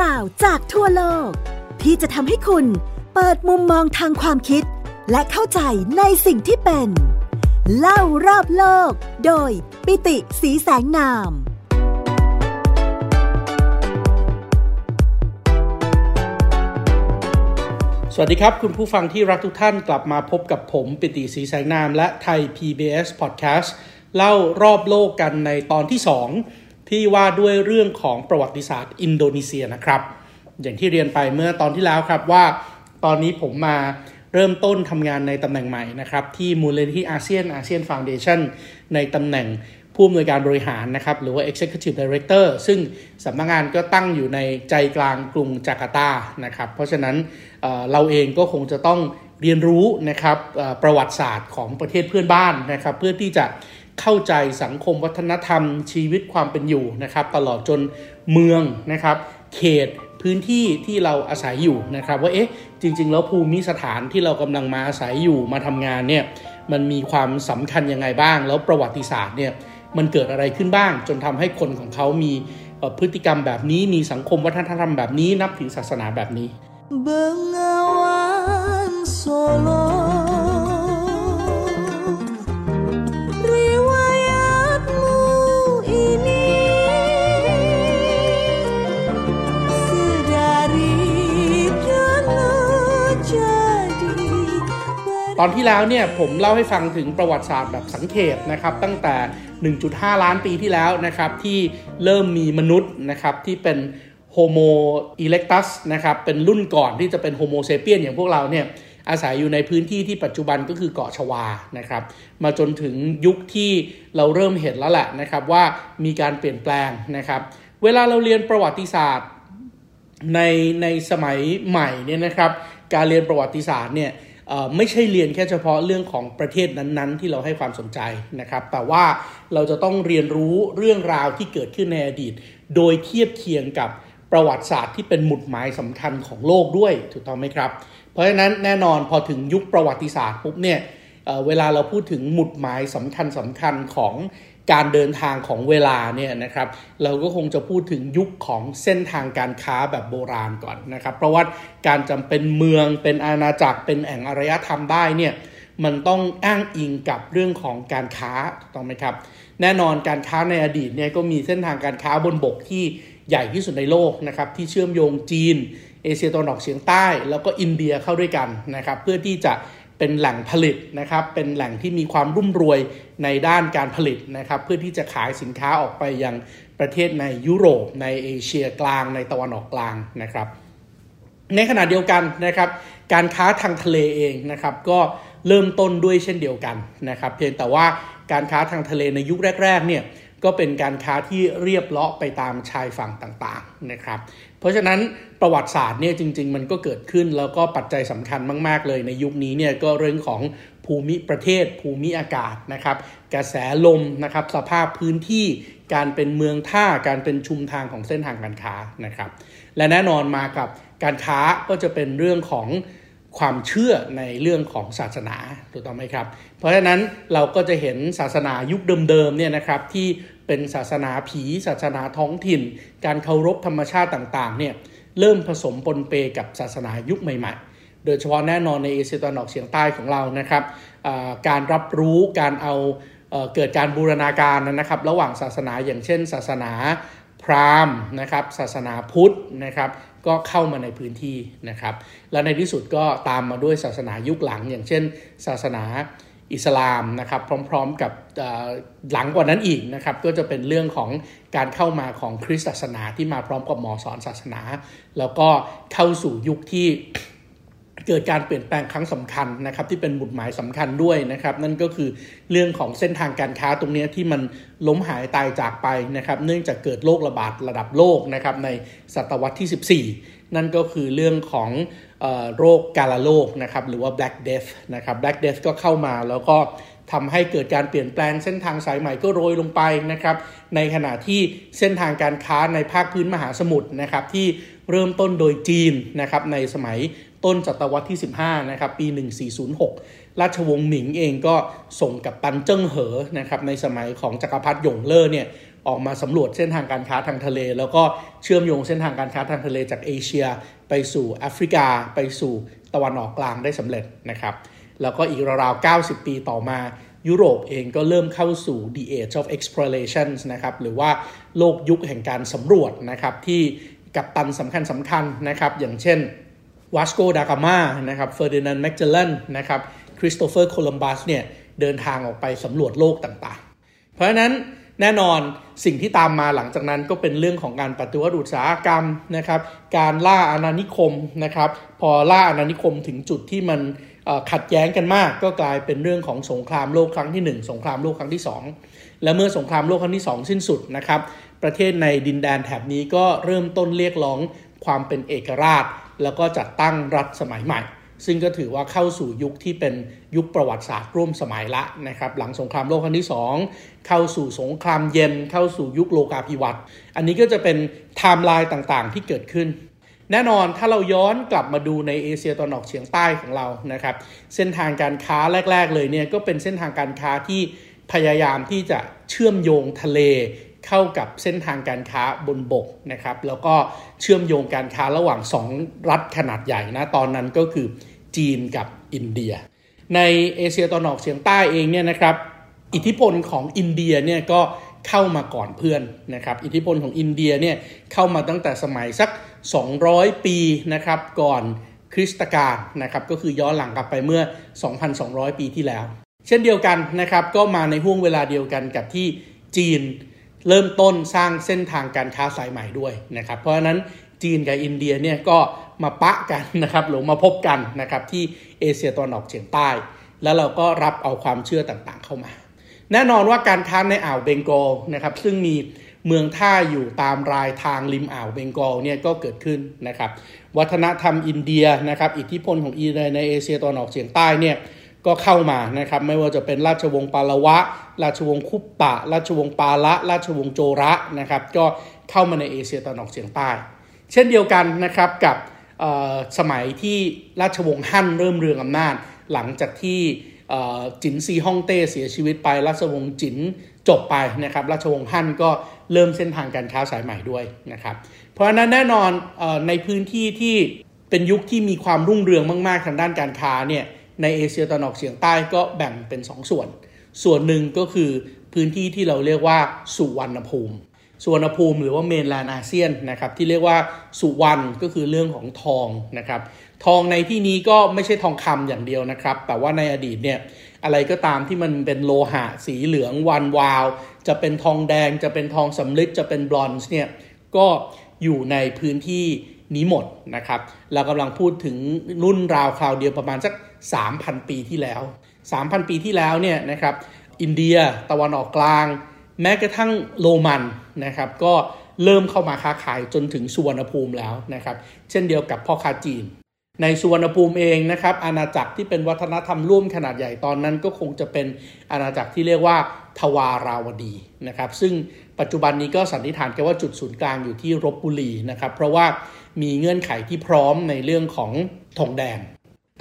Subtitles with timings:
[0.00, 1.30] ราวจากทั่วโลก
[1.82, 2.66] ที่จะทำให้คุณ
[3.14, 4.62] เปิดมุมมองทางความคิด
[5.10, 5.60] และเข้าใจ
[5.98, 6.88] ในสิ่งที่เป็น
[7.78, 8.90] เล่ารอบโลก
[9.26, 9.50] โดย
[9.86, 11.30] ปิติสีแสงนาม
[18.14, 23.68] สวัสดีครับ คุณผู้ฟังที่รักทุกท่านกลับมาพบกับผมปิติสีแสงนาม และไทย PBS Podcast
[24.16, 30.00] เล่ารอบโลกกันในตอนที่ 2 ที่ว่าด้วยเรื่องของประวัติศาสตร์อินโดนีเซียนะครับ
[30.62, 32.44] อย่างที่เรียนไปเมื่อตอนที่แล้วครับว่า
[33.04, 33.78] ตอนนี้ผมมา
[34.34, 38.40] เริ่มต้นทำงานในตำแหน่งใหม่นะครับ ที่มูลนิธิอาเซียนอาเซียนฟ u n เดชั่น
[38.94, 39.46] ในตำแหน่ง
[39.94, 42.78] ผู้อำนวยการบริหารนะครับ หรือว่า Executive Director ซึ่ง
[43.24, 44.38] สำนักงานก็ตั้งอยู่ใน
[44.70, 46.10] ใจกลางกรุงจาการ์ตา
[46.44, 47.16] นะครับ เพราะฉะนั้น
[47.92, 49.00] เราเองก็คงจะต้อง
[49.42, 50.38] เรียนรู้นะครับ
[50.82, 53.44] ประวัติศาสตร์ของประเทศเพื่อนบ้านนะครับ เพื่อที่จะ
[54.00, 54.32] เข้าใจ
[54.62, 57.80] สังคมวัฒนธรรม ชีวิตความเป็นอยู่นะครับ ตลอดจน
[58.32, 59.16] เมืองนะครับ
[59.56, 59.88] เขต
[60.22, 62.50] พื้นที่ที่เราอาศัยอยู่นะครับ ว่าเอ๊ะ
[62.82, 66.24] จริง ๆ แล้วภูมิสถานที่เรากำลังมาอาศัยอยู่มาทำงานเนี่ย
[66.72, 69.52] มันมีความสำคัญยังไงบ้าง แล้วประวัติศาสตร์เนี่ย
[69.96, 72.32] มันเกิดอะไรขึ้นบ้าง จนทำให้คนของเขามี
[72.98, 76.48] พฤติกรรมแบบนี้มีสังคมวัฒนธรรมแบบนี้นับถือศาสนาแบบนี้
[77.06, 80.05] Bengawan Solo
[95.40, 99.14] ตอนที่แล้วเนี่ยผมเล่าให้ฟังถึงประวัติศาสตร์แบบสังเขปนะครับตั้งแต่
[99.74, 101.58] 1.5 ล้านปีที่แล้วนะครับที่
[102.04, 103.78] เริ่มมีมนุษย์นะครับที่เป็น
[104.32, 104.58] Homo
[105.20, 108.64] erectus นะครับเป็นรุ่นก่อนที่จะเป็น Homo sapiens อย่างพวกเราเนี่ย
[109.08, 111.44] อาศัยอยู่ในพื้นที่ที่ปัจจุบันก็คือเกาะชวา
[111.78, 112.02] นะครับ
[112.44, 112.94] มาจนถึง
[113.26, 113.70] ยุคที่
[114.16, 115.62] เราเริ่มเห็นแล้วแหละนะครับว่า
[116.04, 117.40] มีการเปลี่ยนแปลงนะครับ
[117.82, 119.28] เวลาเราเรียนประวัติศาสตร์
[120.34, 120.40] ใน
[120.82, 122.50] ในสมัยใหม่เนี่ยนะครับ
[122.94, 124.10] การเรียนประวัติศาสตร์เนี่ย
[124.76, 128.00] ไม่ใช่เรียนแค่เฉพาะเรื่องของประเทศนั้นๆ ที่เราให้ความสนใจ
[128.40, 129.04] นะครับ แต่ว่า
[129.54, 132.32] เราจะต้องเรียนรู้เรื่องราวที่เกิดขึ้นในอดีต
[132.76, 133.90] โดยเทียบเคียงกับ
[134.32, 137.70] ประวัติศาสตร์ที่เป็นหมุดหมายสำคัญของโลกด้วยถูกต้องไหมครับ
[138.12, 140.78] เพราะฉะนั้นแน่นอนพอถึงยุคประวัติศาสตร์ปุ๊บเนี่ย
[141.46, 144.14] เวลาเราพูดถึงหมุดหมายสำคัญสำคัญของ
[144.72, 146.68] การเดินทางของเวลาเนี่ยนะครับ
[147.02, 151.42] เราก็คงจะพูดถึงยุคของเส้นทางการค้าแบบโบราณก่อนนะครับ เพราะว่า
[151.88, 155.32] การจำเป็นเมืองเป็นอาณาจักรเป็นแห่งอารยธรรมได้เนี่ย
[155.84, 159.14] มันต้องอ้างอิงกับเรื่องของการค้าถูกต้องไหมครับ
[159.60, 162.84] แน่นอนการค้าในอดีตเนี่ยก็มีเส้นทางการค้าบนบกที่
[163.28, 165.56] ใหญ่ที่สุดในโลกนะครับที่เชื่อมโยงจีน
[166.04, 169.52] เอเชียตะวันออกเฉียงใต้ แล้วก็อินเดียเข้าด้วยกันนะครับเพื่อที่จะ
[169.98, 172.78] เป็นแหล่งผลิตนะครับ เป็นแหล่งที่มีความรุ่มรวย
[173.24, 176.34] ในด้านการผลิตนะครับ เพื่อที่จะขายสินค้าออกไปยัง
[176.80, 180.46] ประเทศในยุโรป ในเอเชียกลาง ในตะวันออกกลางนะครับ
[181.56, 182.68] ในขณะเดียวกันนะครับ
[183.12, 184.98] การค้าทางทะเลเองนะครับ ก็
[185.48, 186.76] เริ่มต้นด้วยเช่นเดียวกัน
[187.10, 187.86] นะครับ เพียงแต่ว่า
[188.32, 190.02] การค้าทางทะเลในยุคแรก ๆ เนี่ย
[190.44, 194.18] ก็เป็นการค้าที่เรียบเลาะไปตามชายฝั่งต่างๆนะครับ
[194.60, 194.98] เพราะฉะนั้น
[195.40, 200.40] ประวัติศาสตร์เนี่ยจริง ๆ มันก็เกิดขึ้นแล้วก็ปัจจัยสำคัญมาก ๆ เลยในยุคนี้เนี่ยก็เรื่องของ
[200.86, 202.96] ภูมิประเทศ ภูมิอากาศนะครับ
[203.34, 203.54] กระแส
[203.84, 205.46] ลมนะครับสภาพพื้นที่
[205.94, 208.74] การเป็นเมืองท่าการเป็นชุมทางของเส้นทางการค้า
[209.04, 209.30] นะครับ
[209.76, 210.68] และแน่นอนมากับ
[211.04, 212.68] การค้าก็จะเป็นเรื่องของ
[213.38, 215.36] ความเชื่อในเรื่องของศาสนา
[215.72, 216.26] ถูกต้องไหมครับ
[216.58, 217.00] เพราะฉะนั้น
[217.32, 220.06] เราก็จะเห็นศาสนายุคเดิมๆเนี่ยนะครับที่
[220.46, 222.62] เป็นศาสนาผี ศาสนาท้องถิ่น
[223.04, 224.74] การเคารพธรรมชาติต่างๆเนี่ย
[225.20, 230.62] เริ่มผสมปนเปกับศาสนายุคใหม่ ๆ โดยเฉพาะแน่นอนในเอเชียตะวันออกเฉียงใต้ของเรานะครับ
[231.48, 232.74] การรับรู้การเอา
[233.54, 236.72] เกิดการบูรณาการนะครับ ระหว่างศาสนาอย่างเช่น ศาสนา
[237.42, 239.34] พราหมณ์นะครับ ศาสนาพุทธ
[239.64, 239.90] นะครับ
[240.26, 241.38] ก็เข้ามาในพื้นที่
[241.68, 241.94] นะครับ
[242.32, 245.02] และในที่สุดก็ตามมาด้วยศาสนายุคหลัง อย่างเช่น
[245.46, 245.84] ศาสนา
[246.52, 248.12] อิสลามนะครับพร้อมๆกับ
[249.12, 251.10] หลังกว่านั้นอีกนะครับก็จะเป็นเรื่องของ
[251.56, 254.60] การเข้ามาของคริสตศาสนาที่มาพร้อมกับหมอสอนศาสนา
[255.18, 255.48] แล้วก็
[255.92, 256.88] เข้าสู่ยุคที่
[258.06, 262.08] เกิดการเปลี่ยนแปลงครั้งสำคัญนะครับที่เป็นหมุดหมายสำคัญด้วยนะครับ นั่นก็คือ
[262.50, 264.40] เรื่องของเส้นทางการค้าตรงนี้ที่มัน
[264.88, 268.68] ล้มหายตายจากไปนะครับ เนื่องจากเกิดโรคระบาดระดับโลกนะครับใน
[269.14, 271.70] ศตวรรษที่ 14 นั่นก็คือเรื่องของ
[272.58, 276.58] โรคกาลาโรคนะครับหรือว่า Black Death นะครับ Black Death ก็เข้ามาแล้วก็
[277.12, 279.82] ทำให้เกิดการเปลี่ยนแปลงเส้นทางสายใหม่ก็โรยลงไป
[280.12, 280.36] นะครับ
[280.74, 281.40] ในขณะที่
[281.78, 284.46] เส้นทางการค้าในภาคพื้นมหาสมุทรนะครับที่
[284.90, 286.98] เริ่มต้นโดยจีนนะครับในสมัย
[287.44, 289.06] ต้นศตวรรษที่ 15นะครับปี
[289.72, 291.56] 1406 ราชวงศ์หมิงเองก็
[292.00, 295.46] ส่งกับตันเจิ้งเหอนะครับในสมัยของจักรพรรดิหยงเล่อเนี่ย
[295.88, 298.02] ออกมาสำรวจเส้นทางการค้าทางทะเล แล้วก็
[298.42, 300.46] เชื่อมโยงเส้นทางการค้าทางทะเลจากเอเชีย
[300.88, 302.52] ไปสู่แอฟริกา ไปสู่
[302.94, 304.54] ตะวันออกกลางได้สำเร็จนะครับ
[305.02, 306.78] แล้วก็อีกราวๆ 90 ปีต่อมา
[307.28, 311.10] ยุโรปเองก็เริ่มเข้าสู่ the age of exploration นะครับ หรือว่า
[311.58, 313.62] โลกยุคแห่งการสำรวจนะครับ ที่
[314.16, 316.18] กัปตันสำคัญสำคัญนะครับ อย่างเช่น
[316.96, 317.78] วาสโกดากามา
[318.08, 319.80] นะครับเฟอร์ดินานด์แมกเจลันนะครับ
[320.18, 321.42] คริสโตเฟอร์โคลัมบัสเนี่ย
[321.80, 324.52] เดินทางออกไปสำรวจโลกต่างๆ เพราะฉะนั้น
[325.00, 325.40] แน่นอน
[325.84, 329.04] สิ่งที่ตามมาหลังจากนั้นก็เป็นเรื่องของการปฏิวัติอุตสาหกรรม
[329.36, 329.60] นะครับ
[329.96, 331.12] การล่าอาณานิคม
[331.44, 331.70] นะครับ
[332.00, 333.80] พอล่าอาณานิคมถึงจุดที่มัน
[334.52, 338.42] ขัดแย้งกันมากก็กลายเป็นเรื่องของสงครามโลกครั้งที่ 1 สงครามโลกครั้งที่
[338.82, 341.20] 2 และเมื่อสงครามโลกครั้งที่ 2 สิ้นสุดนะครับ
[341.62, 344.38] ประเทศในดินแดนแถบนี้ก็เริ่มต้นเรียกร้อง
[344.84, 345.84] ความเป็นเอกราช
[346.22, 347.80] แล้วก็จัดตั้งรัฐสมัยใหม่
[348.24, 349.94] ซึ่งก็ถือว่าเข้าสู่ยุคที่เป็น
[350.36, 353.28] ยุคประวัติศาสตร์ร่วมสมัยละนะครับ หลังสงครามโลกครั้งที่
[353.68, 356.82] 2 เข้าสู่สงครามเย็น เข้าสู่ยุคโลกาภิวัตน์
[357.16, 357.76] อันนี้ก็จะเป็น
[358.16, 359.68] ไทม์ไลน์ต่างๆ ที่เกิดขึ้น
[360.32, 364.14] แน่นอนถ้าเราย้อนกลับมาดูในเอเชียตะวันออกเฉียงใต้ของเรานะครับ
[364.54, 365.38] เส้นทางการค้า
[365.70, 367.60] แรก ๆ เลยเนี่ยก็เป็นเส้นทางการค้าที่
[368.12, 368.98] พยายามที่จะ
[369.30, 370.20] เชื่อมโยงทะเล
[370.88, 373.74] เข้ากับเส้นทางการค้าบนบกนะครับ แล้วก็
[374.20, 375.40] เชื่อมโยงการค้าระหว่าง
[375.74, 377.86] 2 รัฐขนาดใหญ่นะ ตอนนั้นก็คือ
[378.36, 379.52] จีนกับอินเดีย
[380.14, 380.20] ใน
[380.56, 382.34] เอเชียตะวันออกเฉียงใต้เองเนี่ยนะครับ
[382.94, 384.60] อิทธิพลของอินเดียเนี่ยก็
[385.08, 386.02] เข้ามาก่อนเพื่อน
[386.34, 387.76] นะครับ อิทธิพลของอินเดียเนี่ย
[388.12, 389.30] เข้ามาตั้งแต่สมัยสัก
[389.86, 390.58] 200 ปี
[390.94, 391.62] นะครับ ก่อน
[392.14, 394.42] คริสตกาลนะครับ ก็คือย้อนหลังกลับไปเมื่อ
[395.00, 396.04] 2,200 ปีที่แล้ว
[396.46, 399.26] เช่นเดียวกันนะครับ ก็มาในห่วงเวลาเดียวกันกับที่
[399.76, 400.00] จีน
[400.68, 403.98] เริ่มต้นสร้างเส้นทางการค้าสายใหม่ด้วยนะครับ เพราะฉะนั้น
[404.42, 405.58] จีนกับอินเดียเนี่ยก็
[406.02, 408.42] มาปะกันนะครับหรือมาพบกันนะครับที่
[408.80, 409.88] เอเชียตะวันออกเฉียงใต้
[410.42, 412.52] แล้วเราก็รับเอาความเชื่อต่างๆเข้ามา
[413.12, 415.76] แน่นอนว่าการค้าในอ่าวเบงกอลนะครับซึ่งมี
[416.26, 420.30] เมืองท่าอยู่ตามรายทางริมอ่าวเบงกอลเนี่ยก็เกิดขึ้นนะครับ
[420.78, 424.76] วัฒนธรรมอินเดียนะครับอิทธิพลของอินเดียในเอเชียตะวันออกเฉียงใต้เนี่ย
[425.26, 427.76] ก็เข้ามานะครับไม่ว่าจะเป็นราชวงศ์ปาละวะ
[428.22, 431.84] ราชวงศ์คุปตะราชวงศ์ปาละ ราชวงศ์โจระนะครับก็
[432.30, 433.70] เข้ามาในเอเชียตะวันออกเฉียงใต้
[434.32, 435.56] เช่นเดียวกันนะครับกับ
[436.58, 437.18] สมัยที่
[437.60, 439.14] ราชวงศ์ฮั่นเริ่มเรืองอำนาจ
[439.52, 440.20] หลังจากที่
[441.22, 443.56] จินซีฮ่องเต้เสียชีวิตไป ราชวงศ์จิน
[444.08, 444.34] จบไป
[444.64, 445.70] นะครับราชวงศ์ฮั่นก็
[446.12, 448.16] เริ่มเส้นทางการค้าสายใหม่ด้วยนะครับ
[448.52, 449.30] เพราะนั้นแน่นอน
[449.88, 450.76] ในพื้นที่ที่
[451.30, 454.04] เป็นยุคที่มีความรุ่งเรืองมาก ๆ ทางด้านการค้าเนี่ย
[454.42, 456.88] ในเอเชียตะวันออกเฉียงใต้ก็แบ่งเป็น 2 ส่วน
[457.42, 458.30] ส่วนหนึ่งก็คือ
[458.74, 459.78] พื้นที่ที่เราเรียกว่า
[460.16, 460.96] สุวรรณภูมิ
[461.42, 463.96] สุวรรณภูมิหรือว่า mainland อาเซียนนะครับที่เรียกว่า
[464.40, 466.60] สุวรรณก็คือเรื่องของทองนะครับ
[467.04, 470.58] ทองในที่นี้ก็ไม่ใช่ทองคำอย่างเดียวนะครับ แต่ว่าในอดีตเนี่ย
[471.04, 474.04] อะไรก็ตามที่มันเป็นโลหะสีเหลืองแวววาว
[474.48, 477.26] จะเป็นทองแดงจะเป็นทองสำริดจะเป็นบลอนซ์เนี่ย
[477.76, 477.86] ก็
[478.42, 479.46] อยู่ในพื้นที่
[479.94, 480.24] นี้หมด
[480.56, 480.80] นะครับ
[481.12, 481.96] เรากำลังพูดถึง
[482.44, 483.72] รุ่นราวคราวเดียวประมาณสัก
[484.04, 485.22] 3,000 ปีที่แล้ว
[485.64, 487.14] 3,000 ปีที่แล้วเนี่ยนะครับ
[487.62, 487.96] อินเดีย
[488.30, 489.06] ตะวันออกกลาง
[489.62, 490.10] แม้กระทั่ง
[490.40, 490.82] โรมัน
[491.24, 491.74] นะครับก็
[492.24, 494.96] เริ่มเข้ามาค้าขายจนถึงสุวรรณภูมิแล้วนะครับ
[495.30, 496.44] เช่นเดียวกับพ่อค้าจีน
[497.02, 501.66] ในสุวรรณภูมิเองนะครับอาณาจักรที่เป็นวัฒนธรรมร่วมขนาดใหญ่ตอนนั้นก็คงจะเป็น
[502.10, 502.96] อาณาจักรที่เรียกว่า
[503.38, 504.34] ทวาราวดี
[504.68, 505.12] นะครับซึ่ง
[505.60, 509.26] ปัจจุบันนี้ก็สันนิษฐานกันว่าจุดศูนย์กลางอยู่ที่รบบุรีนะครับเพราะว่า
[509.82, 511.72] มีเงื่อนไขที่พร้อมในเรื่องของ
[512.18, 512.58] ทองแดง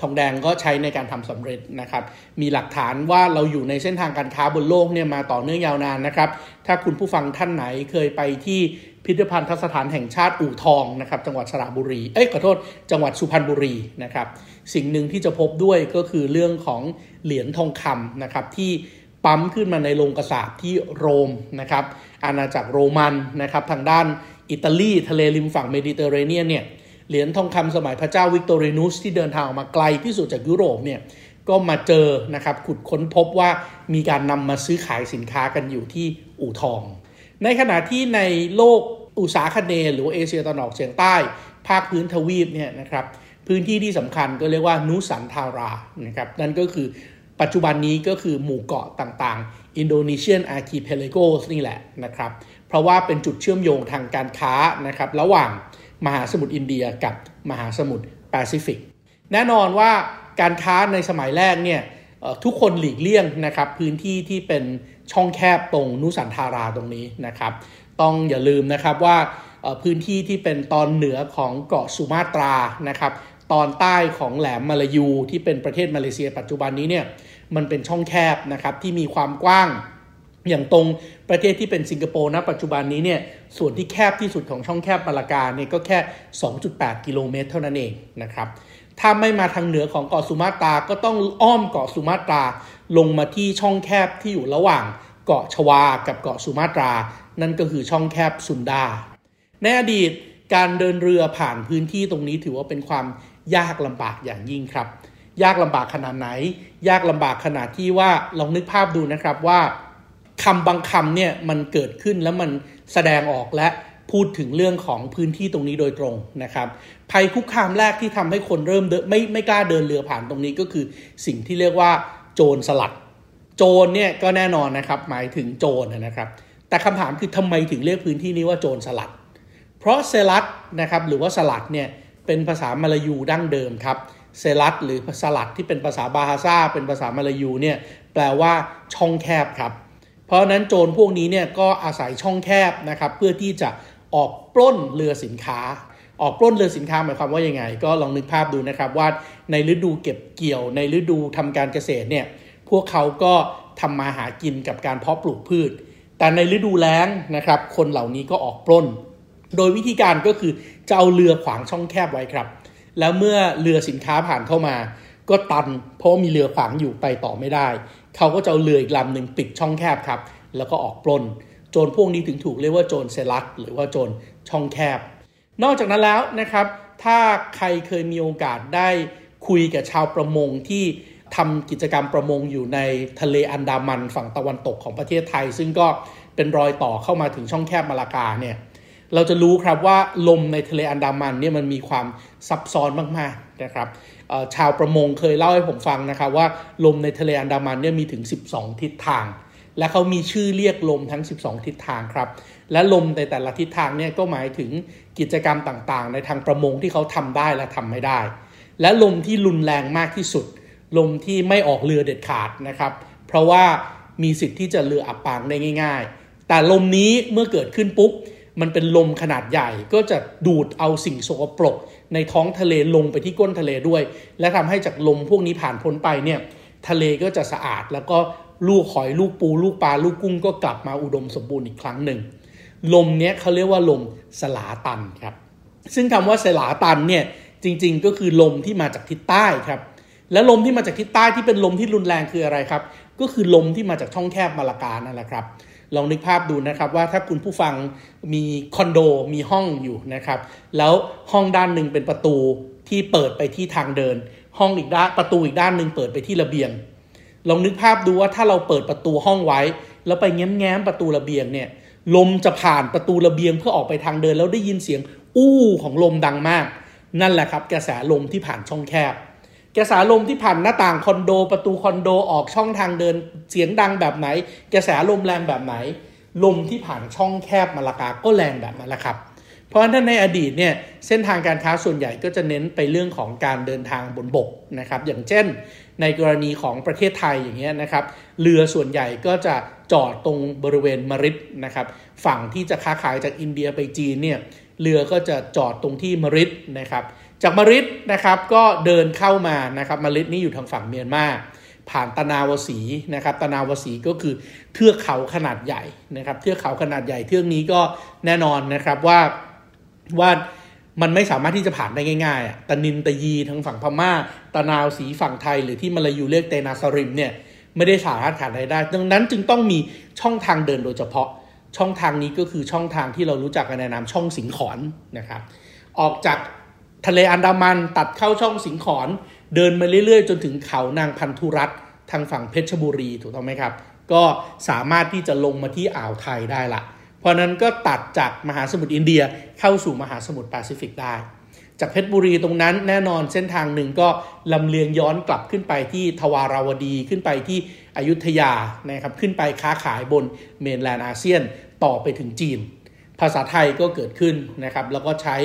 [0.01, 2.03] ทองแดงก็ใช้ในการทำสำเร็จนะครับ
[2.41, 6.29] มีหลักฐานว่าเราอยู่ในเส้นทางการค้าบนโลกเนี่ยมาต่อเนื่องยาวนานนะครับ
[6.65, 8.59] ถ้าคุณผู้ฟังท่านไหนเคยไปที่
[9.05, 12.57] พิพิธภัณฑ์สถานแห่งชาติอู่ทองนะครับ จังหวัดสระบุรี เอ้ยขอโทษ
[12.91, 13.73] จังหวัดสุพรรณบุรี
[14.03, 14.27] นะครับ
[14.73, 16.81] สิ่งหนึ่งที่จะพบด้วยก็คือเรื่องของ
[17.25, 18.71] เหรียญทองคำนะครับที่
[19.25, 21.83] ปั๊มขึ้นมาในโรงกระสาบที่โรมนะครับ
[22.25, 24.05] อาณาจักรโรมันนะครับทางด้าน
[24.51, 26.63] อิตาลีทะเลริมฝั่งเมดิเตอร์เรเนียนเนี่ย
[27.09, 30.99] เหรียญทองคำสมัยพระเจ้าวิกตอเรนุสที่เดินทางออกมาไกลที่สุดจากยุโรปเนี่ย
[31.49, 33.49] ก็มาเจอนะครับขุดค้นพบว่า
[33.93, 36.05] มีการนำมาซื้อขายสินค้ากันอยู่ที่
[36.41, 36.81] อู่ทอง
[37.43, 38.19] ในขณะที่ใน
[38.55, 38.81] โลก
[39.19, 41.15] อุษาคเนย์หรือเอเชียตะวันออกเฉียงใต้
[41.67, 43.05] ภาคพื้นทวีปเนี่ยนะครับ
[43.47, 45.71] พื้นที่ที่สำคัญก็เรียกว่านุสันทารา
[46.05, 46.87] นะครับนั่นก็คือ
[47.41, 52.31] ปัจจุบันนี้ก็คือหมู่เกาะต่างๆอินโดนีเซีย archipelagos นี่แหละนะครับ
[52.67, 54.53] เพราะว่าเป็นจุดเชื่อมโยงทางการค้า
[54.87, 55.49] นะครับ ระหว่าง
[56.05, 57.13] มหาสมุทรอินเดียกับ
[57.49, 58.79] มหาสมุทรแปซิฟิก
[59.31, 59.91] แน่นอนว่า
[60.41, 61.81] การค้าในสมัยแรกเนี่ย
[62.43, 64.63] ทุกคนหลีกเลี่ยงนะครับพื้นที่ที่เป็น
[65.11, 67.53] ช่องแคบตรงนุสันทาราตรงนี้นะครับ
[68.01, 69.17] ต้องอย่าลืมนะครับว่า
[69.83, 72.53] พื้นที่ที่เป็นตอนเหนือของเกาะสุมาตรา
[72.89, 73.13] นะครับ
[73.51, 77.05] ตอนใต้ของแหลมมาลายูที่เป็นประเทศมาเลเซียปัจจุบันนี้เนี่ย
[77.55, 79.69] มันเป็นช่องแคบนะครับที่มีความกว้าง
[80.49, 80.85] อย่างตรง
[81.29, 83.19] ประเทศที่เป็นสิงคโปร์ณปัจจุบันนี้เนี่ย
[83.57, 85.99] ส่วนที่แคบที่สุดของช่องแคบมาลากาเนี่ยก็แค่
[86.51, 88.47] 2.8 กิโลเมตรเท่านั้นเองนะครับ
[88.99, 92.43] ถ้าไม่มาทางเหนือของเกาะสุมาตราก็ต้องอ้อมเกาะสุมาตรา
[92.97, 94.83] ลงมาที่ช่องแคบที่อยู่ระหว่าง
[95.25, 96.91] เกาะชวากับเกาะสุมาตรา
[97.41, 98.83] นั่นก็คือช่องแคบสุนดา
[99.61, 100.11] ในอดีต
[100.53, 103.05] การเดินเรือผ่านพื้นที่ตรงนี้ถือว่าเป็นความ
[103.55, 104.87] ยากลำบากอย่างยิ่งครับ
[105.43, 106.27] ยากลำบากขนาดไหน
[106.89, 108.09] ยากลำบากขนาดที่ว่า
[108.39, 109.59] ลองนึกภาพดูนะครับว่า
[110.43, 112.49] คำบางคำเนี่ยมันเกิดขึ้นแล้วมัน
[112.93, 113.67] แสดงออกและ
[114.11, 116.67] พูดถึงเรื่องของพื้นที่ตรงนี้โดยตรงนะครับ
[117.11, 120.85] ภัยคุกคามแรกที่ทำให้คนเริ่มเดินไม่ไม่กล้าเดินเรือผ่านตรงนี้ก็คือ
[121.25, 121.91] สิ่งที่เรียกว่า
[122.35, 122.91] โจรสลัด
[123.57, 126.27] โจรเนี่ยก็แน่นอนนะครับหมายถึงโจรนะครับ
[126.69, 129.11] แต่คำถามคือทำไมถึงเรียกพื้นที่นี้ว่าโจรสลัด
[129.79, 130.43] เพราะเซลัด
[130.81, 131.87] นะครับหรือว่าสลัดเนี่ย
[132.25, 133.97] เป็นภาษามาลายูดั้งเดิมครับ
[134.39, 137.77] เซลัดหรือสลัดที่เป็นภาษาบาฮาซาเป็นภาษามาลายูเนี่ย
[138.13, 138.51] แปลว่า
[138.95, 139.71] ช่องแคบครับ
[140.27, 143.69] เพราะนั้นโจรพวกนี้เนี่ยก็อาศัยช่องแคบนะครับเพื่อที่จะ
[144.15, 145.59] ออกปล้นเรือสินค้า
[146.21, 149.07] ออกปล้นเรือสินค้าหมายความว่ายังไง ก็ลองนึกภาพดูนะครับว่า
[149.51, 152.25] ในฤดูเก็บเกี่ยวในฤดูทำการเกษตรเนี่ย
[152.69, 153.33] พวกเขาก็
[153.81, 155.71] ทำมาหากินกับการเพาะปลูกพืช
[156.17, 158.85] แต่ในฤดูแล้งนะครับคนเหล่านี้ก็ออกปล้น
[159.57, 160.51] โดยวิธีการก็คือ
[160.89, 162.47] จะเอาเรือขวางช่องแคบไว้ครับ
[162.99, 164.75] แล้วเมื่อเรือสินค้าผ่านเข้ามา
[165.29, 165.67] ก็ตัน
[165.97, 167.67] เพราะมีเรือขวางอยู่ไปต่อไม่ได้
[168.17, 170.19] เขาก็จะเอาเรืออีกลำหนึ่งปิดช่องแคบครับ
[170.57, 171.23] แล้วก็ออกปล้น
[171.71, 174.09] โจรพวกนี้ถึงถูกเรียกว่าโจรเซลัตหรือว่าโจร
[174.49, 174.99] ช่องแคบ
[175.63, 176.65] นอกจากนั้นแล้วนะครับ
[177.03, 177.17] ถ้า
[177.55, 178.89] ใครเคยมีโอกาสได้
[179.47, 180.83] คุยกับชาวประมงที่
[181.35, 182.79] ทำกิจกรรมประมงอยู่ใน
[183.21, 185.87] ทะเลอันดามันฝั่งตะวันตกของประเทศไทย ซึ่งก็
[186.35, 188.55] เป็นรอยต่อเข้ามาถึงช่องแคบมาลากาเนี่ย
[189.13, 192.05] เราจะรู้ครับว่าลมในทะเลอันดามันเนี่ยมันมีความ
[192.49, 193.87] ซับซ้อนมากๆ นะครับ
[194.55, 196.45] ชาวประมงเคยเล่าให้ผมฟังนะครับว่า
[196.85, 199.25] ลมในทะเลอันดามันเนี่ยมีถึง 12 ทิศทาง
[199.77, 202.29] และเขามีชื่อเรียกลมทั้ง 12 ทิศทางครับ
[202.71, 204.69] และลมในแต่ละทิศทางเนี่ยก็หมายถึง
[205.19, 208.19] กิจกรรมต่างๆ ในทางประมงที่เขาทำได้และทำไม่ได้
[208.81, 210.45] และลมที่รุนแรงมากที่สุด
[210.97, 212.91] ลมที่ไม่ออกเรือเด็ดขาดนะครับ
[213.27, 213.63] เพราะว่า
[214.23, 218.11] มีสิทธิ์ที่จะเรืออับปางได้ง่าย ๆ แต่ลมนี้เมื่อเกิดขึ้นปุ๊บ
[218.61, 221.75] มันเป็นลมขนาดใหญ่ ก็จะดูดเอาสิ่งสกปรก
[222.13, 224.01] ในท้องทะเลลงไปที่ก้นทะเลด้วย
[224.39, 226.39] และทำให้จากลมพวกนี้ผ่านพ้นไปเนี่ย
[226.87, 228.17] ทะเลก็จะสะอาด แล้วก็
[228.67, 232.19] ลูกหอยลูกปู ลูกปลาลูกกุ้งก็กลับมาอุดมสมบูรณ์อีกครั้งหนึ่ง
[232.93, 234.01] ลมเนี้ยเขาเรียกว่าลม
[234.41, 235.35] สลาตันครับ
[235.95, 237.23] ซึ่งคำว่าสลาตันเนี่ย
[237.63, 239.79] จริงๆก็คือลมที่มาจากทิศใต้ครับ
[240.31, 242.81] และลมที่มาจากทิศใต้ที่เป็นลมที่รุนแรงคืออะไรครับ
[243.19, 245.45] ก็คือลมที่มาจากช่องแคบมาลากานั่นแหละครับ
[245.95, 247.73] ลองนึกภาพดูนะครับว่าถ้าคุณผู้ฟัง
[248.33, 248.43] มี
[248.75, 248.99] คอนโด
[249.33, 250.39] มีห้องอยู่นะครับ
[250.77, 250.93] แล้ว
[251.31, 252.35] ห้องด้านหนึ่งเป็นประตู
[252.89, 254.15] ที่เปิดไปที่ทางเดิน
[254.59, 256.69] ห้องอีกด้านประตูอีกด้านหนึ่งเปิดไปที่ระเบียง
[257.49, 259.61] ลองนึกภาพดูว่าถ้าเราเปิดประตูห้องไว้
[260.07, 261.67] แล้วไปแง้มแง้มประตูระเบียงเนี่ย
[262.15, 265.01] ลมจะผ่านประตูระเบียงเพื่อออกไปทางเดินแล้วได้ยินเสียง
[265.37, 266.65] อู้ของลมดังมาก
[267.21, 269.13] นั่นแหละครับกระแสลมที่ผ่านช่องแคบ
[269.77, 273.15] กระแสลมที่ผ่านหน้าต่างคอนโด ประตูคอนโดออกช่องทางเดิน
[273.51, 274.27] เสียงดังแบบไหน
[274.73, 275.75] กระแสลมแรงแบบไหน
[276.43, 279.17] ลมที่ผ่านช่องแคบมาลากาก็แรงแบบนั้นแหละครับ
[279.69, 280.73] เพราะฉะนั้นในอดีตเนี่ย
[281.07, 285.45] เส้นทางการค้าส่วนใหญ่ก็จะเน้นไปเรื่องของการเดินทางบนบกนะครับ อย่างเช่น
[286.01, 288.03] ในกรณีของประเทศไทยอย่างเงี้ยนะครับ
[288.41, 289.55] เรือส่วนใหญ่ก็จะ
[289.91, 291.85] จอดตรงบริเวณมริดนะครับ
[292.25, 294.39] ฝั่งที่จะค้าขายจากอินเดียไปจีนเนี่ย
[294.81, 297.03] เรือก็จะจอดตรงที่มริดนะครับ
[297.43, 301.25] จากมาริดนะครับก็เดินเข้ามานะครับมาริดนี่อยู่ทางฝั่งเมียนมา
[301.89, 302.79] ผ่านตนาวสี
[303.15, 304.33] นะครับตนาวสีก็คือ
[304.73, 305.83] เทือกเขาขนาดใหญ่
[306.17, 307.81] นะครับเทือกเขาขนาดใหญ่เทือกนี้ก็
[308.25, 309.19] แน่นอนนะครับว่า
[310.19, 310.31] ว่า
[311.01, 314.11] มันไม่สามารถที่จะผ่านได้ง่ายๆอะตะนินตะยีทั้งฝั่งพม่า
[314.55, 317.31] ตะนาวสีฝั่งไทย หรือที่มาลายูเรียกเตนาสริมเนี่ย
[317.75, 319.77] ไม่ได้สามารถผ่านได้ได้ ดังนั้นจึงต้องมี
[320.21, 321.27] ช่องทางเดินโดยเฉพาะ
[321.77, 324.79] ช่องทางนี้ก็คือช่องทางที่เรารู้จักกันในนามช่องสิงขอน
[325.17, 325.41] นะครับ
[325.99, 326.37] ออกจาก
[327.05, 329.07] ทะเลอันดามันตัดเข้าช่องสิงขอน
[329.55, 331.69] เดินมาเรื่อยๆ จนถึงเขานางพันธุรัต
[332.11, 333.73] ทางฝั่งเพชรบุรีถูกต้องไหมครับ
[334.11, 334.23] ก็
[334.69, 336.81] สามารถที่จะลงมาที่อ่าวไทยได้ละ
[337.19, 339.21] เพราะนั้นก็ตัดจากมหาสมุทรอินเดีย
[339.59, 341.13] เข้าสู่มหาสมุทรแปซิฟิกได้
[341.79, 344.07] จากเพชรบุรีตรงนั้นแน่นอนเส้นทางหนึ่งก็
[344.53, 347.59] ลำเลียงย้อนกลับขึ้นไปที่ทวาราวดีขึ้นไปที่
[347.97, 348.51] อยุธยา
[348.89, 350.23] นะครับขึ้นไปค้าขายบน
[350.61, 351.41] mainland อาเซียน
[351.83, 352.59] ต่อไปถึงจีน
[353.21, 355.37] ภาษาไทยก็เกิดขึ้นนะครับ แล้วก็ใช้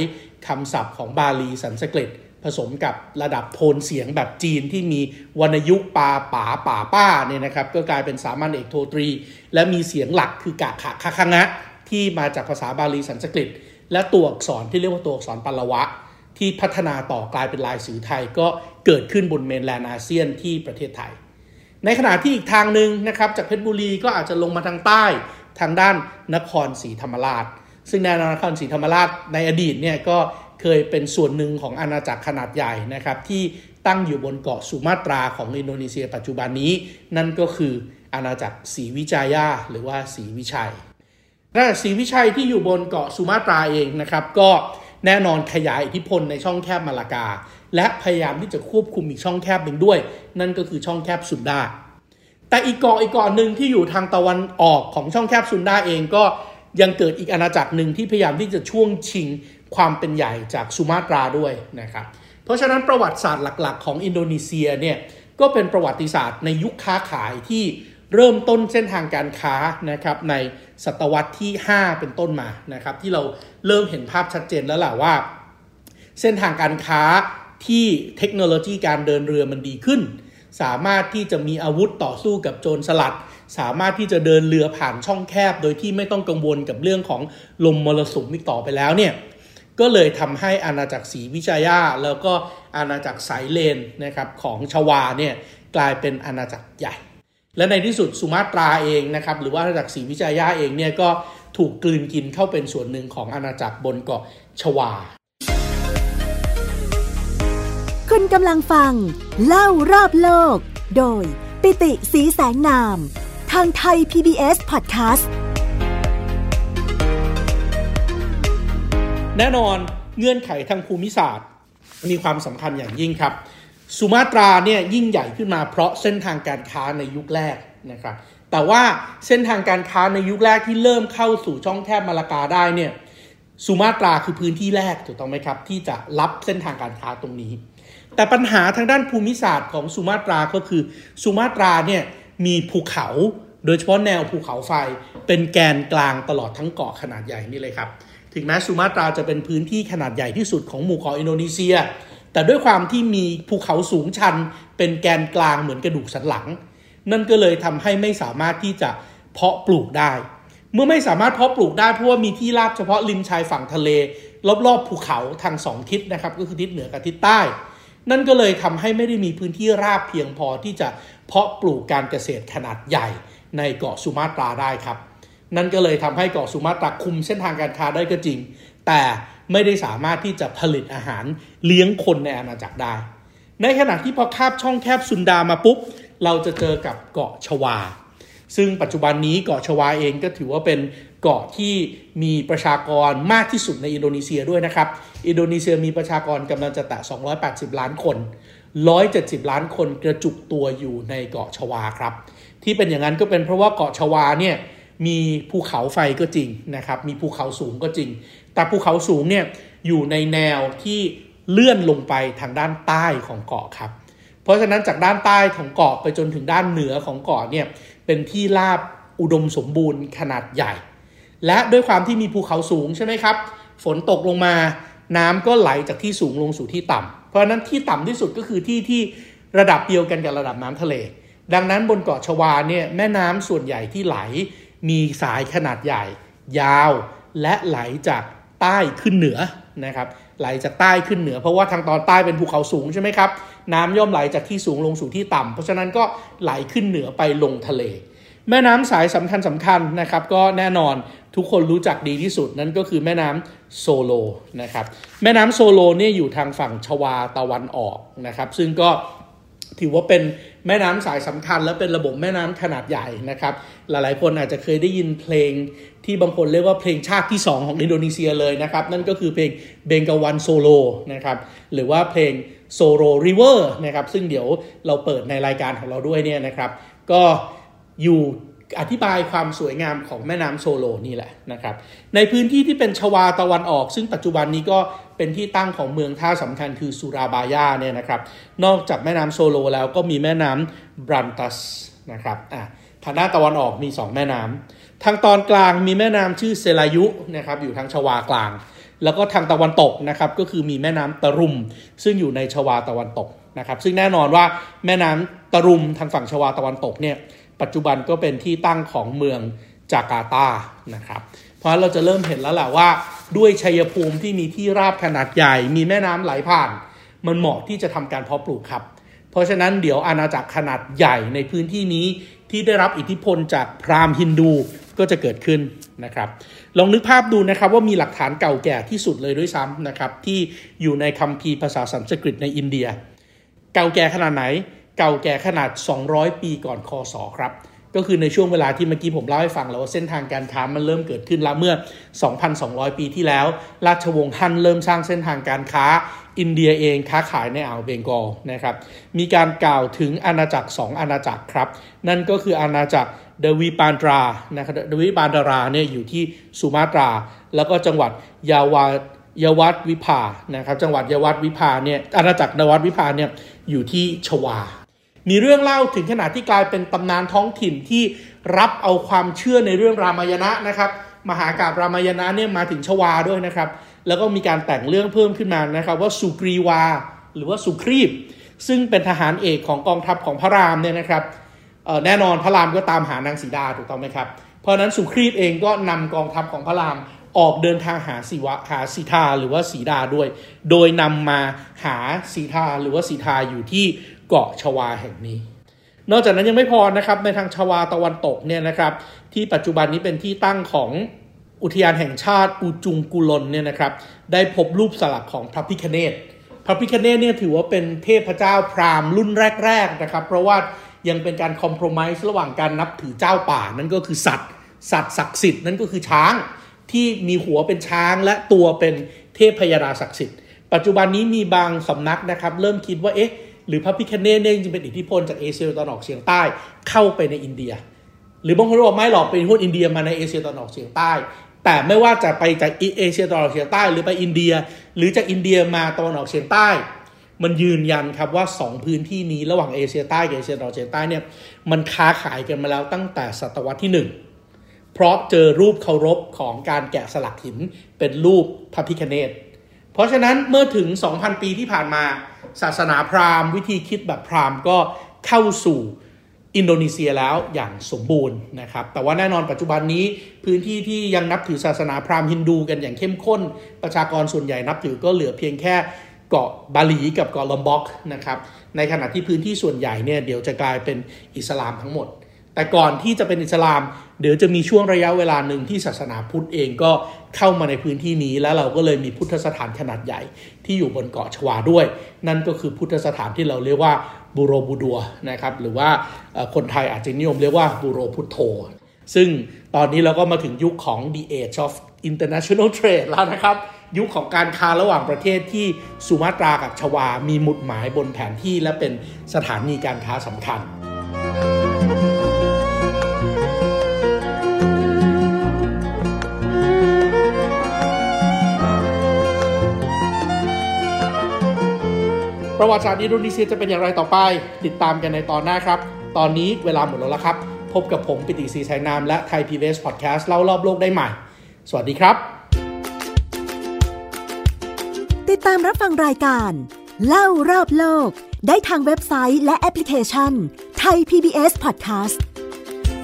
[0.46, 2.10] คำศัพท์ของบาลีสันสกฤต
[2.44, 5.00] ผสมกับระดับโทนเสียงแบบจีนที่มี
[5.40, 9.08] วรรณยุกต์ปาป๋าป่าป้าเนี่ยนะครับ ก็กลายเป็นสามัญเอกโทตรี
[9.54, 11.42] และมีเสียงหลักคือกะขะคะคะงะ
[11.88, 13.48] ที่มาจากภาษาบาลีสันสกฤต
[13.92, 15.82] และตัวอักษรที่เรียกว่าตัวอักษรปัลลวะ
[16.38, 18.46] ที่พัฒนาต่อกลายเป็นลายสือไทยก็
[18.86, 21.12] เกิดขึ้นบน mainland อาเซียนที่ประเทศไทย
[21.84, 25.04] ในขณะที่อีกทางหนึ่งนะครับจากเพชรบุรีก็อาจจะลงมาทางใต้
[25.60, 25.96] ทางด้าน
[26.34, 27.44] นครศรีธรรมราช
[27.90, 30.18] ซึ่งแนวนครศรีธรรมราชในอดีตเนี่ยก็
[30.60, 33.42] เคยเป็นส่วนหนึ่งของอาณาจักรขนาดใหญ่นะครับ ที่
[33.86, 36.72] ตั้งอยู่บนเกาะสุมาตราของอินโดนีเซีย ปัจจุบันนี้
[37.16, 37.72] นั่นก็คือ
[38.14, 40.72] อาณาจักรศรีวิจัยาหรือว่าศรีวิชัย
[41.54, 44.50] และศรีวิชัยที่อยู่บนเกาะสุมาตราเองนะครับ ก็
[45.06, 47.26] แน่นอนขยายอิทธิพลในช่องแคบมาลากา
[47.76, 49.98] และพยายามที่จะควบคุมอีกช่องแคบหนึ่งด้วย
[50.40, 51.60] นั่นก็คือช่องแคบสุนดา
[52.48, 56.24] แต่อีกเกาะอีกเกาะหนึ่งที่อยู่ทางตะวันออกของช่องแคบสุนดาเองก็
[56.80, 59.28] ยังเกิดอีกอาณาจักรหนึ่งที่พยายามที่จะช่วงชิง
[59.76, 62.06] ความเป็นใหญ่จากสุมาตราด้วยนะครับ
[62.44, 64.96] เพราะฉะนั้นประวัติศาสตร์หลัก ๆ ของอินโดนีเซียเนี่ย
[65.40, 67.64] ก็เป็นประวัติศาสตร์ในยุคค้าขายที่
[68.14, 69.54] เริ่มต้นเส้นทางการค้า
[69.90, 70.34] นะครับใน
[70.84, 73.22] ศตวรรษที่ 5 เป็นต้นมานะครับ ที่เรา
[73.66, 75.14] เริ่มเห็นภาพชัดเจนแล้วแหละว่า
[76.20, 77.02] เส้นทางการค้า
[77.66, 77.86] ที่
[78.18, 80.00] เทคโนโลยีการเดินเรือมันดีขึ้น
[80.60, 83.14] สามารถที่จะมีอาวุธต่อสู้กับโจรสลัด
[83.58, 87.22] สามารถที่จะเดินเรือผ่านช่องแคบ โดยที่ไม่ต้องกังวลกับเรื่องของ
[87.64, 89.12] ลมมรสุมอีกต่อไปแล้วเนี่ย
[89.80, 92.32] ก็เลยทำให้อาณาจักรศรีวิจัยาแล้วก็
[92.76, 95.34] อาณาจักรสายเลนนะครับของชวาเนี่ย
[95.76, 96.94] กลายเป็นอาณาจักรใหญ่
[97.56, 101.08] และในที่สุดสุมาตราเองนะครับหรือว่าอาณาจักรศรีวิจัยาเองเนี่ยก็
[101.56, 104.22] ถูกกลืนกินเข้าเป็นส่วนหนึ่งของอาณาจักรบนเกาะ
[104.60, 104.90] ชวา
[108.10, 108.92] คุณกำลังฟัง
[109.46, 110.56] เล่ารอบโลก
[110.96, 111.24] โดย
[111.62, 112.98] ปิติสีแสงนาม
[113.56, 115.24] ทางไทย PBS Podcast
[119.38, 119.76] แน่นอน
[120.18, 121.46] เงื่อนไขทางภูมิศาสตร์
[122.10, 123.32] มีความสำคัญอย่างยิ่งครับ
[123.98, 127.56] สุมาตราเนี่ยยิ่งใหญ่ขึ้นมาเพราะเส้นทางการค้าในยุคแรก
[127.92, 128.14] นะครับ
[128.50, 128.82] แต่ว่า
[129.26, 132.92] เส้นทางการค้าในยุคแรกที่เริ่มเข้าสู่ช่องแคบมาลากาได้เนี่ย
[133.66, 137.52] สุมาตราคือพื้นที่แรกถูกต้องไหมครับ ที่จะรับเส้นทางการค้าตรงนี้
[138.16, 140.82] แต่ปัญหาทางด้านภูมิศาสตร์ของสุมาตราก็คือ
[141.22, 142.02] สุมาตราเนี่ย
[142.46, 143.08] มีภูเขา
[143.66, 144.72] โดยเฉพาะแนวภูเขาไฟ
[145.26, 147.88] เป็นแกนกลางตลอดทั้งเกาะขนาดใหญ่นี่เลยครับ
[148.34, 151.76] ถึงแม้สุมาตราจะเป็นพื้นที่ขนาดใหญ่ที่สุดของหมู่เกาะอินโดนีเซีย
[152.32, 154.36] แต่ด้วยความที่มีภูเขาสูงชัน
[154.78, 156.46] เป็นแกนกลางเหมือนกระดูกสันหลัง
[157.10, 158.90] นั่นก็เลยทำให้ไม่สามารถที่จะ
[159.34, 160.12] เพาะปลูกได้
[160.72, 163.88] เมื่อไม่สามารถเพาะปลูกได้เพราะว่ามีที่ราบเฉพาะริมชายฝั่งทะเล
[164.66, 167.40] รอบๆภูเขาทางสองทิศนะครับ ก็คือทิศเหนือกับทิศใต้
[168.10, 170.88] นั่นก็เลยทำให้ไม่ได้มีพื้นที่ราบเพียงพอที่จะ
[171.30, 173.08] เพาะปลูกการเกษตรขนาดใหญ่
[173.58, 174.98] ในเกาะสุมาตราได้ครับ
[175.56, 178.38] นั่นก็เลยทำให้เกาะสุมาตราคุมเส้นทางการค้าได้ก็จริง
[178.86, 179.00] แต่
[179.52, 181.24] ไม่ได้สามารถที่จะผลิตอาหาร
[181.66, 182.94] เลี้ยงคนในอาณาจักรได้
[183.62, 185.78] ในขณะที่พอคาบช่องแคบซุนดามาปุ๊บ
[186.24, 187.76] เราจะเจอกับเกาะชวา
[188.56, 190.80] ซึ่งปัจจุบันนี้เกาะชวาเองก็ถือว่าเป็น
[191.22, 191.74] เกาะที่
[192.22, 194.88] มีประชากรมากที่สุดในอินโดนีเซียด้วยนะครับ
[195.28, 196.98] อินโดนีเซียมีประชากรกำลังจะแตะ
[197.40, 198.16] 280 ล้านคน
[198.78, 202.12] 170 ล้านคนกระจุกตัวอยู่ในเกาะชวาครับ
[202.64, 204.56] ที่เป็นอย่างนั้นก็เป็นเพราะว่าเกาะชวาเนี่ย
[205.06, 205.18] มี
[205.50, 208.08] ภูเขาไฟก็จริงนะครับ มีภูเขาสูงก็จริง
[208.54, 209.44] แต่ภูเขาสูงเนี่ย
[209.86, 211.00] อยู่ในแนวที่
[211.52, 213.90] เลื่อนลงไปทางด้านใต้ของเกาะครับ
[214.42, 217.66] เพราะฉะนั้นจากด้านใต้ของเกาะไปจนถึงด้านเหนือของเกาะเนี่ย
[218.06, 218.80] เป็นที่ราบ
[219.20, 220.72] อุดมสมบูรณ์ขนาดใหญ่
[221.46, 223.36] และด้วยความที่มีภูเขาสูงใช่ไหมครับ
[223.84, 224.54] ฝนตกลงมา
[225.16, 229.02] น้ำก็ไหลจากที่สูงลงสู่ที่ต่ำ เพราะฉะนั้นที่ต่ำที่สุดก็คือที่ที่
[229.58, 230.94] ระดับเดียวกันกับระดับน้ำทะเล
[231.54, 234.18] ดังนั้นบนเกาะชวาเนี่ยแม่น้ำส่วนใหญ่ที่ไหล
[234.88, 236.04] มีสายขนาดใหญ่
[236.60, 236.92] ยาว
[237.42, 238.22] และไหลจาก
[238.60, 239.38] ใต้ขึ้นเหนือ
[239.84, 240.06] นะครับ
[240.40, 243.30] ไหลจากใต้ขึ้นเหนือ เพราะว่าทางตอนใต้เป็นภูเขาสูงใช่ไหมครับ
[243.74, 246.04] น้ำย่อมไหลจากที่สูงลงสู่ที่ต่ำเพราะฉะนั้นก็
[246.42, 247.82] ไหลขึ้นเหนือไปลงทะเล
[248.48, 250.94] แม่น้ำสายสำคัญสำคัญนะครับก็แน่นอน
[251.36, 254.12] ทุกคนรู้จักดีที่สุดนั่นก็คือแม่น้ำโซโล
[254.62, 254.84] นะครับ
[255.22, 258.90] แม่น้ำโซโลเนี่ยอยู่ทางฝั่งชวาตะวันออกนะครับ ซึ่งก็
[259.80, 260.22] ถือว่าเป็น
[260.66, 263.54] แม่น้ำสายสำคัญ และเป็นระบบแม่น้ำขนาดใหญ่นะครับ
[263.90, 265.52] หลายๆคนอาจจะเคยได้ยินเพลง
[266.04, 269.50] ที่บางคนเรียกว่าเพลงชาติที่ 2 ของอินโดนีเซียเลยนะครับ นั่นก็คือเพลง
[269.86, 270.68] เบงกาวันโซโล
[271.12, 271.36] นะครับ
[271.74, 272.32] หรือว่าเพลง
[272.74, 274.46] โซโลริเวอร์นะครับซึ่งเดี๋ยว
[274.86, 276.70] เราเปิดในรายการของเราด้วยเนี่ยนะครับ
[277.12, 277.22] ก็
[278.02, 278.20] อยู่
[278.80, 281.74] อธิบายความสวยงามของแม่น้ำโซโลนี่แหละนะครับ
[282.14, 284.78] ในพื้นที่ที่เป็นชวาตะวันออก ซึ่งปัจจุบันนี้ก็
[285.16, 288.20] เป็นที่ตั้งของเมืองท่าสำคัญคือสุราบายาเนี่ยนะครับ
[288.64, 291.56] นอกจากแม่น้ำโซโลแล้วก็มีแม่น้ำบรันตัส
[292.12, 292.62] นะครับอะ
[293.04, 297.04] ทางด้านตะวันออกมี 2 แม่น้ำทางตอนกลางมีแม่น้ำชื่อเซรายู
[297.36, 298.50] นะครับอยู่ทางชวากลาง
[299.04, 301.54] แล้วก็ทางตะวันตกนะครับก็คือมีแม่น้ำตะรุม
[302.04, 303.28] ซึ่งอยู่ในชวาตะวันตก
[303.58, 304.44] นะครับ ซึ่งแน่นอนว่า
[304.86, 307.16] แม่น้ำตะรุมทางฝั่งชวาตะวันตกเนี่ย
[307.62, 309.40] ปัจจุบันก็เป็นที่ตั้งของเมือง
[309.92, 310.46] จาการ์ตา
[310.94, 311.20] นะครับ
[311.58, 312.88] เพราะเราจะเริ่มเห็นแล้วแหละว่า
[313.36, 316.70] ด้วยชัยภูมิที่มีที่ราบขนาดใหญ่ มีแม่น้ำไหลผ่าน
[317.26, 318.82] มันเหมาะที่จะทำการเพาะปลูกครับ
[319.30, 322.06] เพราะฉะนั้นเดี๋ยวอาณาจักรขนาดใหญ่ในพื้นที่นี้
[322.50, 324.52] ที่ได้รับอิทธิพลจากพราหมณ์ฮินดู
[324.98, 325.60] ก็จะเกิดขึ้น
[326.04, 326.28] นะครับ
[326.78, 330.38] ลองนึกภาพดูนะครับว่ามีหลักฐานเก่าแก่ที่สุดเลยด้วยซ้ำนะครับที่
[330.82, 332.86] อยู่ในคัมภีร์ภาษาสันสกฤตในอินเดีย
[333.74, 334.44] เก่าแก่ขนาดไหน
[335.00, 335.70] เก่าแก่ขนาด
[336.06, 337.52] 200 ปีก่อนคศครับ
[337.96, 341.74] ก็คือในช่วงเวลาที่เมื่อกี้ผมเล่าให้ฟังแล้วว่าเส้นทางการค้ามันเริ่มเกิดขึ้นแล้วเมื่อ
[342.36, 343.46] 2,200 ปีที่แล้ว
[343.86, 345.86] ราชวงศ์ฮั่นเริ่มสร้างเส้นทางการค้า
[346.38, 348.74] อินเดียเองค้าขายในอ่าวเบงกอลนะครับ
[349.18, 351.68] มีการกล่าวถึงอาณาจักร 2 อาณาจักรครับ
[352.08, 353.10] นั่นก็คืออาณาจักร
[353.40, 354.20] เดวีปานตรา
[354.56, 356.22] นะครับเดวีปานดาราเนี่ยอยู่ที่
[356.60, 357.08] สุมาตรา
[357.56, 358.10] แล้วก็จังหวัด
[358.50, 358.84] ยาวา
[359.44, 360.20] ยวัดวิภา
[360.56, 363.30] นะครับ จังหวัดยวัดวิภาเนี่ยอาณาจักรนวัดวิภาเนี่ย
[363.70, 364.58] อยู่ที่ชวา
[365.28, 368.02] มีเรื่องเล่าถึงขนาดที่กลายเป็นตำนานท้องถิ่นที่
[368.58, 370.90] รับเอาความเชื่อในเรื่องรามายณะนะครับ
[371.30, 373.68] มหากาบรามายณะเนี่ยมาถึงชวาด้วยนะครับ
[374.06, 376.82] แล้วก็มีการแต่งเรื่องเพิ่มขึ้นมานะครับ ว่าสุกรีวา
[377.36, 378.10] หรือว่าสุครีบ
[378.66, 381.22] ซึ่งเป็นทหารเอกของกองทัพของพระรามเนี่ยนะครับ
[382.04, 384.26] แน่นอนพระรามก็ตามหานางสีดาถูกต้องไหมครับ
[384.62, 386.96] เพราะนั้นสุครีตเองก็นำกองทัพของพระราม
[387.38, 390.28] ออกเดินทางหาสีวะหาสีทาหรือว่าสีดาด้วย
[390.70, 391.40] โดยนำมา
[391.84, 391.96] หา
[392.34, 393.86] สีทาหรือว่าสีทาอยู่ที่
[394.30, 395.38] เกาะชวาแห่งนี้
[396.10, 398.92] นอกจากนั้นยังไม่พอนะครับในทางชวาตะวันตกเนี่ยนะครับ
[399.34, 400.90] ที่ปัจจุบันนี้เป็นที่ตั้งของ
[401.62, 403.92] อุทยานแห่งชาติอูจุงกุลนเนี่ยนะครับ
[404.32, 406.12] ได้พบรูปสลักของพระพิคเนต
[406.66, 409.30] พระพิคเนตเนี่ยถือว่าเป็นเทพเจ้าพราหมณ์รุ่น
[409.64, 410.56] แรกๆนะครับเพราะว่า
[411.08, 414.50] ยังเป็นการคอมโพรไมซ์ระหว่างการนับถือเจ้าป่านั่นก็คือสัตว์
[414.92, 416.34] สัตว์ศักดิ์สิทธิ์นั่นก็คือช้าง
[416.92, 418.94] ที่มีหัวเป็นช้างและตัวเป็น
[419.36, 420.38] เทพพยาราศักดิ์สิทธิ์
[420.72, 423.30] ปัจจุบันนี้มีบางสำนักนะครับ เริ่มคิดว่าเอ๊ะ
[423.70, 426.40] หรือพระพิคเนตเนี่ยจริงเป็นอิทธิพลจากเอเชียตะวันออกเฉียงใต้
[426.88, 427.72] เข้าไปในอินเดีย
[428.44, 431.12] หรือบางคนบอกไม่หรอกเป็นพวกอินเดียมาในเอเชียตะวันออกเฉียงใต้
[431.64, 434.52] แต่ไม่ว่าจะไปจากเอเชียตะวันออกเฉียงใต้ หรือไปอินเดีย
[434.96, 436.68] หรือจากอินเดียมาตะวันออกเฉียงใต้
[437.42, 441.22] มันยืนยันครับว่า 2 พื้นที่นี้ระหว่างเอเชียใต้กับเอเชียตะวันออกเฉียงใต้เนี่ย
[441.70, 444.06] มันค้าขายกันมาแล้วตั้งแต่ศตวรรษที่
[444.46, 447.58] 1 เพราะเจอรูปเคารพของการแกะสลักหิน
[447.98, 449.30] เป็นรูปพระพิคเนต
[449.92, 452.04] เพราะฉะนั้นเมื่อถึง 2,000 ปีที่ผ่านมา
[452.62, 454.76] ศาสนาพราหมณ์วิธีคิดแบบพราหมณ์ก็
[455.26, 455.80] เข้าสู่
[456.56, 460.04] อินโดนีเซียแล้วอย่างสมบูรณ์นะครับ แต่ว่าแน่นอนปัจจุบันนี้
[460.44, 463.40] พื้นที่ที่ยังนับถือศาสนาพราหมณ์ฮินดูกันอย่างเข้มข้น
[463.82, 465.74] ประชากรส่วนใหญ่นับถือก็เหลือเพียงแค่
[466.30, 468.38] เกาะบาหลีกับเกาะลอมบ็อกนะครับ
[468.76, 470.98] ในขณะที่พื้นที่ส่วนใหญ่เนี่ยเดี๋ยวจะกลายเป็น
[471.36, 472.06] อิสลามทั้งหมด
[472.54, 473.82] แต่ก่อนที่จะเป็นอิสลาม
[474.20, 476.90] เดี๋ยวจะมีช่วงระยะเวลาหนึ่งที่ศาสนาพุทธเองก็
[477.36, 480.20] เข้ามาในพื้นที่นี้ แล้วเราก็เลยมีพุทธสถานขนาดใหญ่
[480.64, 481.84] ที่อยู่บนเกาะชวาด้วย
[482.28, 483.92] นั่นก็คือพุทธสถานที่เราเรียกว่า
[484.36, 484.98] บูโรบูดัว
[485.30, 485.88] นะครับหรือว่า
[486.54, 488.38] คนไทยอาจจะนิยมเรียกว่าบูโรพุทโธ
[489.14, 489.28] ซึ่ง
[489.74, 491.72] ตอนนี้เราก็มาถึงยุคของ the age of
[492.08, 493.56] international trade แล้วนะครับ
[493.98, 495.66] ยุคของการค้าระหว่างประเทศที่
[496.06, 498.92] สุมาตรากับชวา มีหมุดหมายบนแผนที่และเป็น
[499.34, 500.60] สถานีการค้าสำคัญ
[512.62, 514.16] ประวัติศาสตร์อินโดนีเซียจะเป็นอย่างไรต่อไป
[514.64, 515.78] ติดตามกันในตอนหน้าครับ
[516.16, 517.36] ตอนนี้เวลาหมดแล้วครับ
[517.74, 521.08] พบกับผมปิติศรีแสงนามและ Thai PBS Podcast เล่ารอบโลกได้ใหม่
[521.68, 522.16] สวัสดีครับ
[525.30, 526.52] ติดตามรับฟังรายการ
[527.06, 528.10] เล่ารอบโลก
[528.48, 530.32] ได้ทางเว็บไซต์และแอปพลิเคชัน
[530.78, 532.18] ไทย PBS Podcast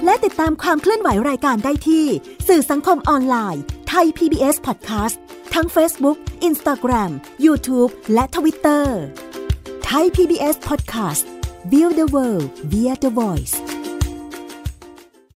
[0.05, 2.05] และติดตามความเคลื่อนไหวรายการได้ที่
[2.47, 5.15] สื่อสังคมออนไลน์ Thai PBS Podcast
[5.53, 6.17] ทั้ง Facebook,
[6.49, 7.11] Instagram,
[7.45, 8.85] YouTube และ Twitter
[9.87, 11.23] Thai PBS Podcast
[11.69, 13.55] Build the World via the Voice